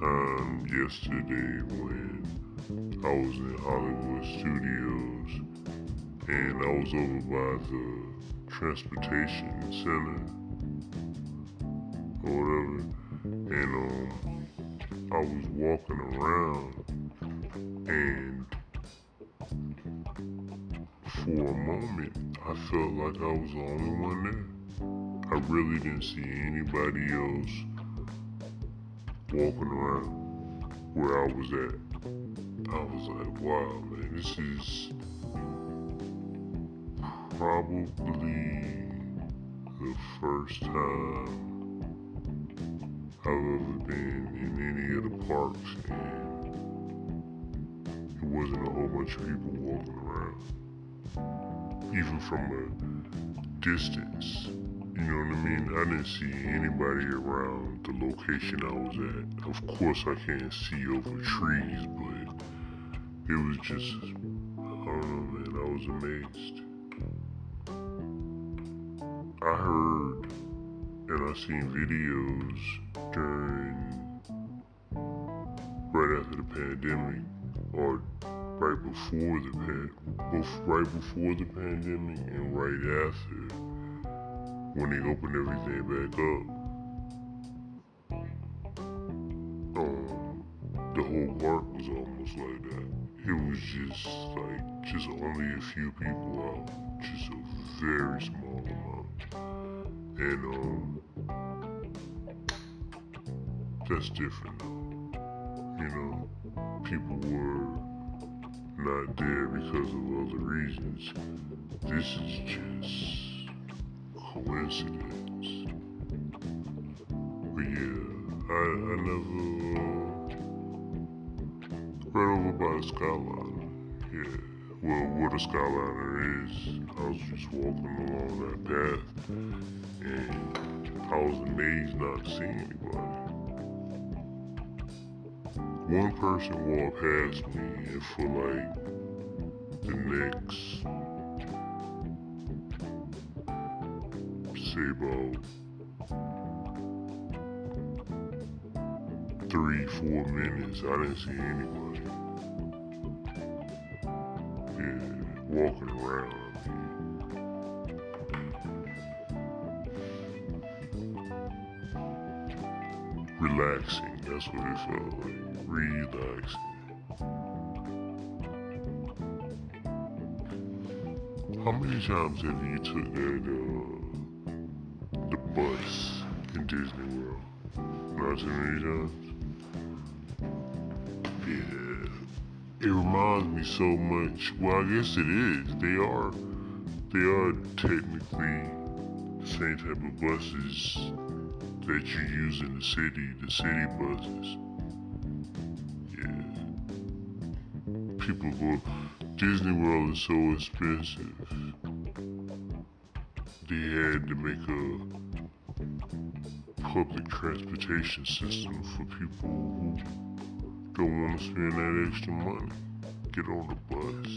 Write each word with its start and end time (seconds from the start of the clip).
time 0.00 0.64
yesterday 0.66 1.60
when 1.76 2.24
I 3.04 3.12
was 3.12 3.36
in 3.36 3.58
Hollywood 3.58 4.24
Studios 4.24 5.30
and 6.26 6.56
I 6.64 6.70
was 6.78 6.90
over 6.94 7.20
by 7.28 7.50
the 7.68 7.84
transportation 8.48 9.52
center 9.70 10.20
or 12.24 12.80
whatever, 13.44 13.52
and 13.52 13.70
um, 13.74 14.46
I 15.12 15.18
was 15.18 15.46
walking 15.52 16.00
around 16.14 16.72
and 17.88 18.46
for 21.04 21.44
a 21.46 21.54
moment 21.54 22.12
I 22.42 22.54
felt 22.54 22.92
like 22.92 23.20
I 23.20 23.32
was 23.32 23.50
the 23.52 23.60
only 23.60 23.94
one 24.00 24.20
there. 24.24 24.44
I 25.30 25.38
really 25.48 25.78
didn't 25.78 26.02
see 26.02 26.24
anybody 26.24 27.12
else 27.12 27.69
walking 29.32 29.68
around 29.68 30.08
where 30.94 31.22
I 31.22 31.26
was 31.32 31.52
at. 31.52 31.74
I 32.72 32.82
was 32.84 33.08
like, 33.08 33.40
wow, 33.40 33.80
man, 33.90 34.10
this 34.12 34.38
is 34.38 34.92
probably 37.38 37.84
the 39.78 39.94
first 40.20 40.60
time 40.62 41.82
I've 43.20 43.28
ever 43.28 43.78
been 43.86 44.26
in 44.34 44.50
any 44.68 44.96
of 44.98 45.04
the 45.04 45.10
parks 45.26 45.70
and 45.88 46.50
it 48.16 48.24
wasn't 48.24 48.66
a 48.66 48.70
whole 48.70 48.88
bunch 48.88 49.14
of 49.14 49.20
people 49.20 49.52
walking 49.60 49.94
around. 49.94 50.42
Even 51.96 52.18
from 52.20 52.40
a 52.52 52.64
distance. 53.60 54.48
You 55.00 55.06
know 55.06 55.16
what 55.16 55.38
I 55.38 55.48
mean? 55.48 55.64
I 55.74 55.84
didn't 55.84 56.04
see 56.04 56.30
anybody 56.46 57.06
around 57.06 57.84
the 57.84 57.92
location 58.04 58.60
I 58.62 58.72
was 58.72 58.96
at. 58.98 59.48
Of 59.48 59.66
course 59.78 60.04
I 60.06 60.14
can't 60.26 60.52
see 60.52 60.86
over 60.88 61.22
trees, 61.22 61.86
but 61.96 62.44
it 63.26 63.36
was 63.36 63.56
just 63.62 63.94
I 63.94 64.68
don't 64.84 65.00
know 65.00 65.22
man, 65.32 65.52
I 65.56 65.64
was 65.72 65.86
amazed. 65.86 66.60
I 69.42 69.54
heard 69.56 70.26
and 71.08 71.30
I 71.30 71.32
seen 71.40 71.64
videos 71.72 72.60
during 73.14 74.20
right 75.92 76.20
after 76.20 76.36
the 76.36 76.42
pandemic 76.42 77.22
or 77.72 78.02
right 78.58 78.82
before 78.84 79.40
the 79.40 79.50
pan 79.64 79.90
both 80.30 80.52
right 80.66 80.92
before 80.94 81.34
the 81.34 81.46
pandemic 81.46 82.18
and 82.18 82.54
right 82.54 83.08
after 83.08 83.69
when 84.80 84.90
they 84.90 85.10
opened 85.10 85.36
everything 85.36 85.82
back 85.92 86.14
up. 86.18 86.42
Um 89.76 90.42
the 90.94 91.02
whole 91.02 91.34
park 91.38 91.64
was 91.76 91.88
almost 91.88 92.34
like 92.38 92.62
that. 92.62 92.88
It 93.26 93.36
was 93.46 93.58
just 93.60 94.06
like 94.38 94.64
just 94.84 95.06
only 95.08 95.54
a 95.54 95.60
few 95.60 95.92
people 95.92 96.42
out. 96.48 96.66
Just 97.02 97.28
a 97.28 97.36
very 97.84 98.22
small 98.22 98.64
amount. 98.64 99.20
And 100.18 100.44
um 100.54 101.00
that's 103.86 104.08
different 104.10 104.58
though. 104.60 105.12
You 105.78 105.88
know, 105.88 106.28
people 106.84 107.16
were 107.28 107.66
not 108.78 109.14
there 109.18 109.46
because 109.46 109.90
of 109.90 110.04
other 110.20 110.38
reasons. 110.38 111.12
This 111.86 112.06
is 112.16 112.32
just 112.46 113.39
coincidence. 114.32 115.48
But 117.52 117.64
yeah, 117.66 117.98
I, 118.48 118.52
I 118.52 118.96
never 119.02 119.36
uh, 119.74 119.90
right 122.12 122.30
over 122.38 122.52
by 122.52 122.70
the 122.76 122.86
skyline. 122.86 123.60
Yeah. 124.12 124.38
Well, 124.82 125.06
what 125.18 125.32
a 125.32 125.36
skyliner 125.36 126.10
is, 126.46 126.52
I 126.96 127.08
was 127.08 127.20
just 127.28 127.52
walking 127.52 127.96
along 128.08 128.32
that 128.40 128.60
path 128.64 129.04
and 129.28 130.90
I 131.10 131.16
was 131.16 131.38
amazed 131.48 131.96
not 131.96 132.24
to 132.24 132.30
see 132.30 132.44
anybody. 132.44 133.30
One 135.88 136.12
person 136.16 136.54
walked 136.66 137.00
past 137.00 137.42
me 137.54 137.62
and 137.88 138.02
for 138.14 138.26
like 138.46 138.70
the 139.82 139.94
next 139.96 140.99
say 144.80 144.90
about 144.90 145.36
three, 149.50 149.86
four 149.86 150.24
minutes, 150.26 150.80
I 150.80 150.96
didn't 151.02 151.16
see 151.16 151.30
anybody. 151.32 152.00
Yeah, 154.78 155.00
walking 155.48 155.90
around. 155.90 156.34
I 156.64 156.68
mean. 156.68 156.96
Relaxing, 163.40 164.16
that's 164.26 164.46
what 164.48 164.64
it 164.66 164.78
felt 164.86 165.12
like. 165.24 165.40
Relaxing. 165.66 166.66
How 171.64 171.72
many 171.72 172.00
times 172.06 172.40
have 172.42 172.62
you 172.64 172.78
took 172.78 173.14
that 173.14 173.42
uh 173.46 173.99
bus 175.60 176.22
in 176.54 176.66
Disney 176.66 177.08
World? 177.18 177.40
Not 178.16 178.38
too 178.38 178.46
many 178.46 178.82
times. 178.82 179.12
Yeah. 181.46 182.08
It 182.80 182.92
reminds 182.92 183.46
me 183.46 183.64
so 183.64 183.84
much. 183.84 184.52
Well, 184.58 184.76
I 184.76 184.82
guess 184.84 185.16
it 185.18 185.28
is. 185.28 185.74
They 185.76 185.96
are. 185.96 186.32
They 187.12 187.26
are 187.26 187.52
technically 187.76 188.60
the 189.40 189.46
same 189.46 189.76
type 189.76 190.02
of 190.02 190.20
buses 190.20 190.96
that 191.86 192.04
you 192.06 192.22
use 192.44 192.60
in 192.60 192.78
the 192.78 192.84
city. 192.84 193.26
The 193.42 193.50
city 193.50 193.86
buses. 193.98 194.46
Yeah. 196.16 196.42
People 198.26 198.50
go. 198.52 198.80
Disney 199.36 199.72
World 199.72 200.12
is 200.12 200.20
so 200.22 200.52
expensive. 200.52 201.34
They 203.68 203.76
had 203.76 204.26
to 204.26 204.34
make 204.34 204.68
a 204.68 205.29
public 206.92 207.28
transportation 207.28 208.26
system 208.26 208.82
for 208.82 209.04
people 209.04 209.48
who 209.48 209.96
don't 210.94 211.22
want 211.22 211.38
to 211.38 211.44
spend 211.44 211.72
that 211.72 212.10
extra 212.10 212.32
money. 212.32 212.72
Get 213.30 213.46
on 213.46 213.68
the 213.68 213.76
bus. 213.94 214.32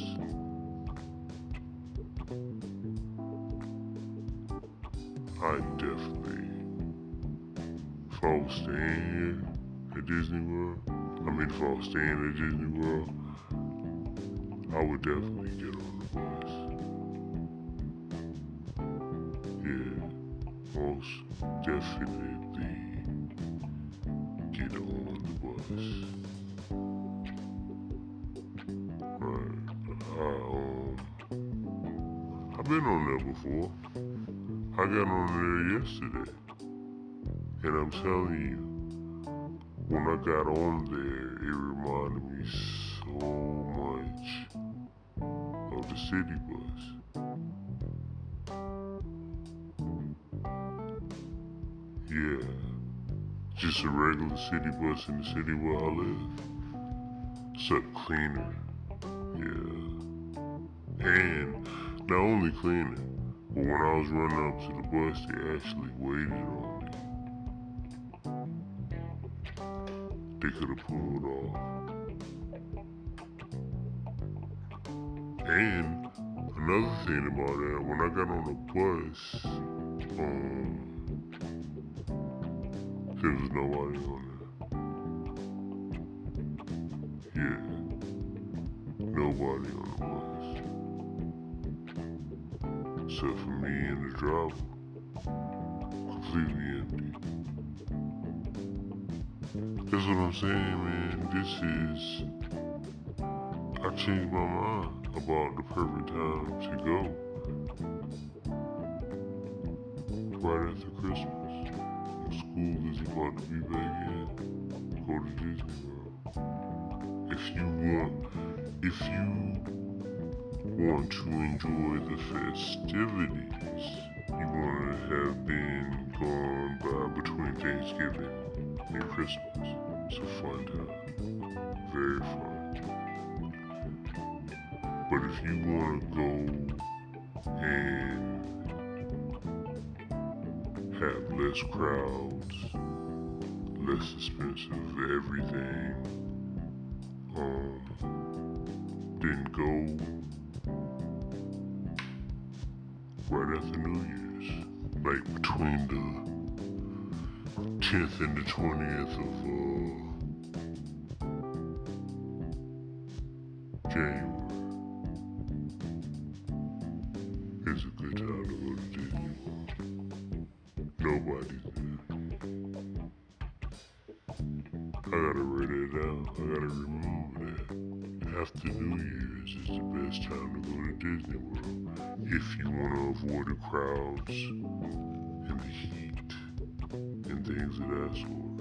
I 5.41 5.57
definitely, 5.77 6.45
if 8.11 8.23
I 8.23 8.25
was 8.37 8.53
staying 8.53 9.03
here 9.15 9.41
at 9.97 10.05
Disney 10.05 10.41
World, 10.41 10.79
I 11.25 11.31
mean, 11.31 11.49
if 11.49 11.59
I 11.59 11.63
was 11.73 11.85
staying 11.85 12.19
at 12.29 12.35
Disney 12.39 12.69
World, 12.79 13.09
I 14.75 14.83
would 14.83 15.01
definitely 15.01 15.49
get 15.57 15.75
on 15.75 15.93
the 15.99 16.07
bus. 16.13 16.51
Yeah, 19.65 19.95
most 20.79 21.13
definitely 21.65 22.42
Right. 25.73 26.05
Um, 30.19 30.97
I've 32.59 32.65
been 32.65 32.85
on 32.85 33.05
there 33.07 33.23
before. 33.33 33.71
I 34.73 34.85
got 34.85 35.07
on 35.07 35.27
there 35.33 35.79
yesterday. 35.79 36.31
And 37.63 37.75
I'm 37.75 37.89
telling 37.89 38.41
you, 38.51 38.59
when 39.87 40.03
I 40.03 40.15
got 40.17 40.47
on 40.47 40.85
there, 40.91 41.33
it 41.41 41.55
reminded 41.55 42.23
me 42.29 42.45
so 42.99 43.11
much 43.73 44.27
of 45.73 45.89
the 45.89 45.95
city 45.97 46.37
bus. 46.49 46.92
Just 53.73 53.85
a 53.85 53.89
regular 53.89 54.37
city 54.37 54.69
bus 54.69 55.07
in 55.07 55.17
the 55.17 55.25
city 55.25 55.53
where 55.55 55.77
I 55.77 55.87
live. 55.95 56.21
Except 57.55 57.93
cleaner. 57.95 58.55
Yeah. 59.35 61.07
And 61.07 61.67
not 62.07 62.19
only 62.19 62.51
cleaner, 62.51 63.01
but 63.49 63.63
when 63.63 63.81
I 63.81 63.93
was 63.95 64.09
running 64.09 64.47
up 64.47 64.59
to 64.61 64.67
the 64.75 64.83
bus, 64.93 65.17
they 65.25 65.39
actually 65.55 65.91
waited 65.97 66.33
on 66.33 66.71
me. 66.83 66.89
They 70.39 70.51
could 70.59 70.69
have 70.69 70.83
pulled 70.85 71.25
off. 71.25 71.55
And 75.47 75.85
another 76.57 76.93
thing 77.07 77.23
about 77.33 77.57
that, 77.57 77.79
when 77.83 77.97
I 78.01 78.09
got 78.09 78.29
on 78.29 78.43
the 78.45 78.55
bus, 78.71 79.19
um, 80.19 80.53
there 83.23 83.31
was 83.31 83.49
nobody 83.51 83.97
on 84.03 84.21
there. 84.27 84.43
Yeah. 87.35 87.59
Nobody 88.99 89.69
on 89.71 89.87
the 89.87 89.97
bus. 90.03 90.45
Except 93.05 93.37
for 93.39 93.53
me 93.63 93.73
and 93.87 93.99
the 94.03 94.11
driver. 94.17 94.61
Completely 96.11 96.67
empty. 96.81 97.11
That's 99.89 100.05
what 100.05 100.17
I'm 100.17 100.33
saying, 100.33 100.77
man. 100.83 101.15
This 101.33 101.51
is. 101.63 102.03
I 103.19 103.87
changed 103.95 104.31
my 104.33 104.45
mind 104.45 105.07
about 105.15 105.49
the 105.55 105.63
perfect 105.73 106.07
time 106.09 106.59
to 106.61 106.75
go. 106.83 106.97
Right 110.39 110.65
after 110.69 110.89
Christmas. 110.99 111.32
Back 113.23 113.39
in. 113.47 113.63
Go 115.07 115.15
to 115.23 115.31
Disney 115.39 115.73
World. 115.87 116.15
If 117.31 117.43
you 117.55 117.63
want, 117.63 118.13
if 118.83 118.97
you 119.01 119.27
want 120.83 121.07
to 121.09 121.23
enjoy 121.29 121.93
the 122.09 122.17
festivities, 122.33 123.85
you 124.27 124.45
want 124.45 124.79
to 124.89 124.93
have 125.15 125.37
been 125.47 125.89
gone 126.19 126.73
by 126.81 127.03
between 127.21 127.53
Thanksgiving 127.55 128.33
and 128.93 129.03
Christmas. 129.09 129.57
It's 130.09 130.17
a 130.17 130.21
fun 130.41 130.61
time. 130.65 130.91
Very 131.93 132.19
fun. 132.19 132.61
But 135.09 135.21
if 135.29 135.35
you 135.45 135.55
want 135.71 135.97
to 136.01 136.07
go 136.13 136.31
and 137.61 138.23
have 140.99 141.25
less 141.39 141.61
crowds, 141.71 142.57
less 143.85 144.13
expensive 144.15 144.71
everything, 145.11 145.93
um, 147.35 147.81
then 149.19 149.43
go 149.51 149.69
right 153.29 153.57
after 153.57 153.77
New 153.79 153.99
Year's, 154.07 154.49
like 155.03 155.23
between 155.35 155.87
the 155.87 156.03
10th 157.79 158.19
and 158.21 158.37
the 158.37 158.41
20th 158.49 159.17
of 159.19 159.33
uh, 161.25 161.27
January. 163.89 164.42
I 175.13 175.15
gotta 175.15 175.43
write 175.43 175.69
it 175.69 175.91
down. 175.93 176.27
I 176.27 176.41
gotta 176.41 176.69
remove 176.73 177.29
that. 177.37 178.41
After 178.41 178.67
New 178.69 178.97
Year's 178.97 179.51
is 179.61 179.67
the 179.67 179.77
best 179.93 180.23
time 180.23 180.49
to 180.55 180.59
go 180.67 180.73
to 180.73 180.93
Disney 180.97 181.37
World 181.37 181.85
if 182.25 182.45
you 182.57 182.65
want 182.71 182.93
to 182.95 183.27
avoid 183.27 183.45
the 183.45 183.53
crowds 183.69 184.33
and 184.33 185.61
the 185.61 185.67
heat 185.67 186.17
and 187.29 187.45
things 187.45 187.77
of 187.77 187.85
that 187.89 188.11
sort. 188.25 188.57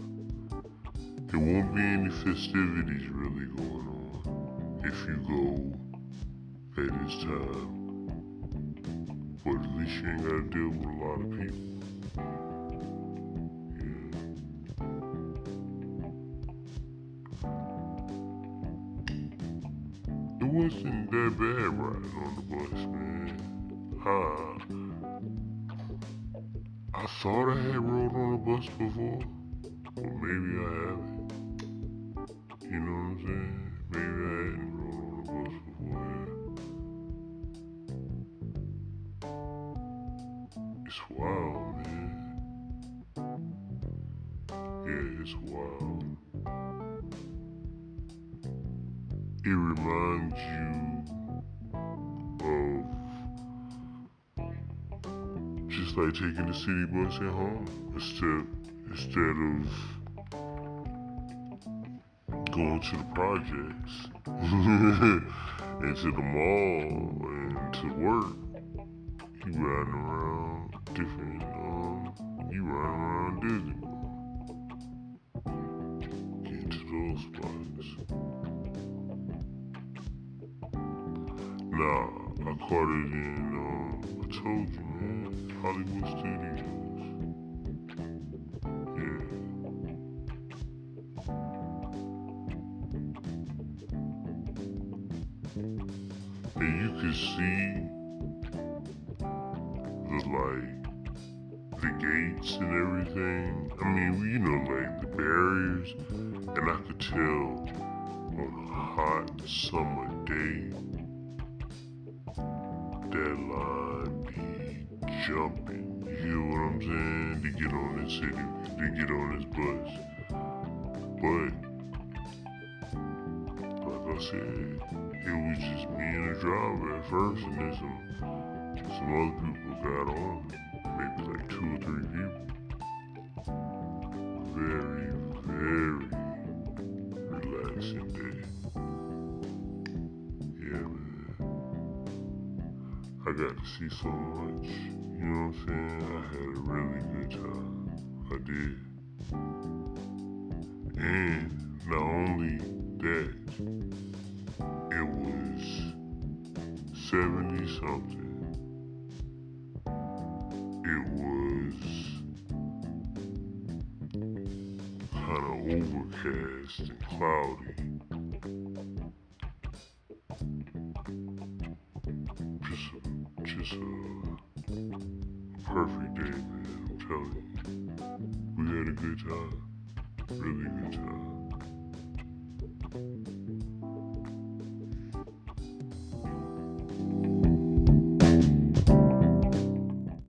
There 1.28 1.40
won't 1.40 1.74
be 1.74 1.80
any 1.80 2.10
festivities 2.10 3.08
really 3.08 3.46
going 3.56 3.88
on 3.88 4.82
if 4.84 4.98
you 5.08 5.16
go 5.26 5.42
at 6.82 6.92
this 7.06 7.16
time. 7.24 7.70
But 9.42 9.54
at 9.54 9.70
least 9.78 10.02
you 10.02 10.10
ain't 10.10 10.22
gotta 10.22 10.42
deal 10.42 10.68
with 10.68 10.84
a 10.84 10.88
lot 11.02 11.18
of 11.22 11.30
people. 11.30 12.51
Wasn't 20.62 21.10
that 21.10 21.30
bad 21.38 21.70
riding 21.76 22.14
on 22.22 22.30
the 22.36 22.42
bus, 22.54 22.80
man. 22.86 23.28
Uh, 24.06 24.52
I 26.94 27.06
thought 27.20 27.48
I 27.50 27.52
had 27.60 27.80
rode 27.82 28.14
on 28.14 28.34
a 28.34 28.36
bus 28.38 28.66
before, 28.78 29.22
or 29.96 30.10
maybe 30.22 30.50
I 30.58 30.70
haven't. 30.86 31.32
You 32.62 32.78
know 32.78 32.94
what 32.94 33.10
I'm 33.10 33.18
saying? 33.22 33.54
Maybe 33.90 34.06
I 34.06 34.34
hadn't 34.46 34.72
rode 34.78 35.02
on 35.02 35.14
a 35.18 35.26
bus 35.32 35.56
before. 35.66 36.12
It's 40.86 41.00
wild, 41.10 41.72
man. 41.86 42.12
Yeah, 44.86 45.22
it's 45.22 45.34
wild. 45.50 46.01
It 49.44 49.48
reminds 49.48 50.38
you 50.38 51.02
of 52.44 52.84
just 55.68 55.96
like 55.96 56.12
taking 56.14 56.46
the 56.46 56.54
city 56.54 56.84
bus 56.86 57.16
at 57.16 57.22
home 57.22 57.66
instead 57.92 58.46
instead 58.88 59.36
of 59.42 59.66
going 62.52 62.80
to 62.82 62.96
the 62.96 63.04
projects 63.14 64.06
and 64.26 65.96
to 65.96 66.12
the 66.12 66.22
mall 66.22 67.26
and 67.26 67.74
to 67.74 67.86
work. 67.94 68.36
You 69.44 69.52
riding 69.54 69.94
around 69.94 70.70
different 70.94 71.42
um 71.42 72.14
you 72.52 72.62
riding 72.62 73.00
around 73.00 73.40
Disney 73.40 73.71
Nah, 81.74 82.04
I 82.42 82.54
caught 82.68 82.84
it 82.84 83.12
in, 83.12 83.56
I 84.04 84.26
told 84.30 84.68
you, 84.68 84.84
man, 85.00 85.24
Hollywood 85.62 86.06
Studios. 86.10 86.60
Yeah. 88.98 89.22
And 96.56 96.72
you 96.82 96.90
could 97.00 97.16
see 97.16 97.64
the, 100.08 100.18
like, 100.28 100.76
the 101.80 101.90
gates 101.98 102.50
and 102.56 102.70
everything. 102.82 103.50
I 103.82 103.84
mean, 103.88 104.12
you 104.30 104.38
know, 104.40 104.58
like, 104.70 104.92
the 105.00 105.06
barriers. 105.16 105.90
And 106.10 106.66
I 106.70 106.76
could 106.86 107.00
tell 107.00 107.66
on 108.38 108.52
a 108.68 108.74
hot 108.74 109.26
summer 109.46 110.08
day 110.26 111.01
that 113.12 113.38
line 113.52 114.24
be 115.04 115.12
jumping. 115.26 115.86
You 116.08 116.16
hear 116.16 116.40
what 116.48 116.60
I'm 116.60 116.80
saying? 116.80 117.42
To 117.42 117.50
get 117.60 117.72
on 117.72 117.90
this 118.02 118.12
city, 118.14 118.44
to 118.78 118.84
get 118.96 119.10
on 119.10 119.26
this 119.36 119.46
bus. 119.52 119.90
But 121.20 121.50
like 123.86 124.06
I 124.08 124.18
said, 124.24 124.60
it 125.12 125.36
was 125.44 125.58
just 125.58 125.84
me 125.90 126.06
and 126.08 126.24
the 126.34 126.40
driver 126.40 126.88
at 126.96 127.04
first, 127.10 127.42
and 127.44 127.54
then 127.58 127.72
some 127.76 127.98
some 128.96 129.10
other 129.20 129.36
people 129.46 129.74
got 129.82 130.06
on. 130.16 130.38
Maybe 130.96 131.20
like 131.32 131.46
two 131.50 131.66
or 131.68 131.78
three 131.84 132.06
people. 132.16 132.42
Very, 134.54 135.06
very 135.44 135.92
relaxing 137.28 138.08
day. 138.12 138.61
I 143.32 143.34
got 143.34 143.56
to 143.56 143.64
see 143.64 143.88
so 143.88 144.08
much. 144.10 144.68
You 144.68 145.24
know 145.24 145.46
what 145.46 145.56
I'm 145.56 145.64
saying? 145.66 146.00
I 146.04 146.20
had 146.28 146.36
a 146.36 146.60
really 146.68 147.02
good 147.14 147.30
time. 147.30 147.88
I 148.30 148.36
did. 148.44 148.76
And 151.02 151.48
not 151.86 152.02
only 152.02 152.56
that, 152.98 153.32
it 154.90 155.06
was 155.08 155.64
70 157.08 157.66
something. 157.80 158.32
It 160.84 161.02
was 161.16 161.80
kind 165.14 165.44
of 165.48 165.56
overcast 165.72 166.80
and 166.80 167.00
cloudy. 167.06 167.72
Just 173.62 173.74
uh, 173.74 173.76
a 173.78 175.60
perfect 175.72 176.14
day, 176.16 176.22
man. 176.22 176.66
I'm 176.90 176.98
telling 177.06 177.34
you. 177.36 177.60
We 178.58 178.62
had 178.66 178.88
a 178.88 178.92
good 178.92 179.18
time. 179.20 179.58
Really 180.30 180.68
good 180.80 180.92
time. 180.92 181.22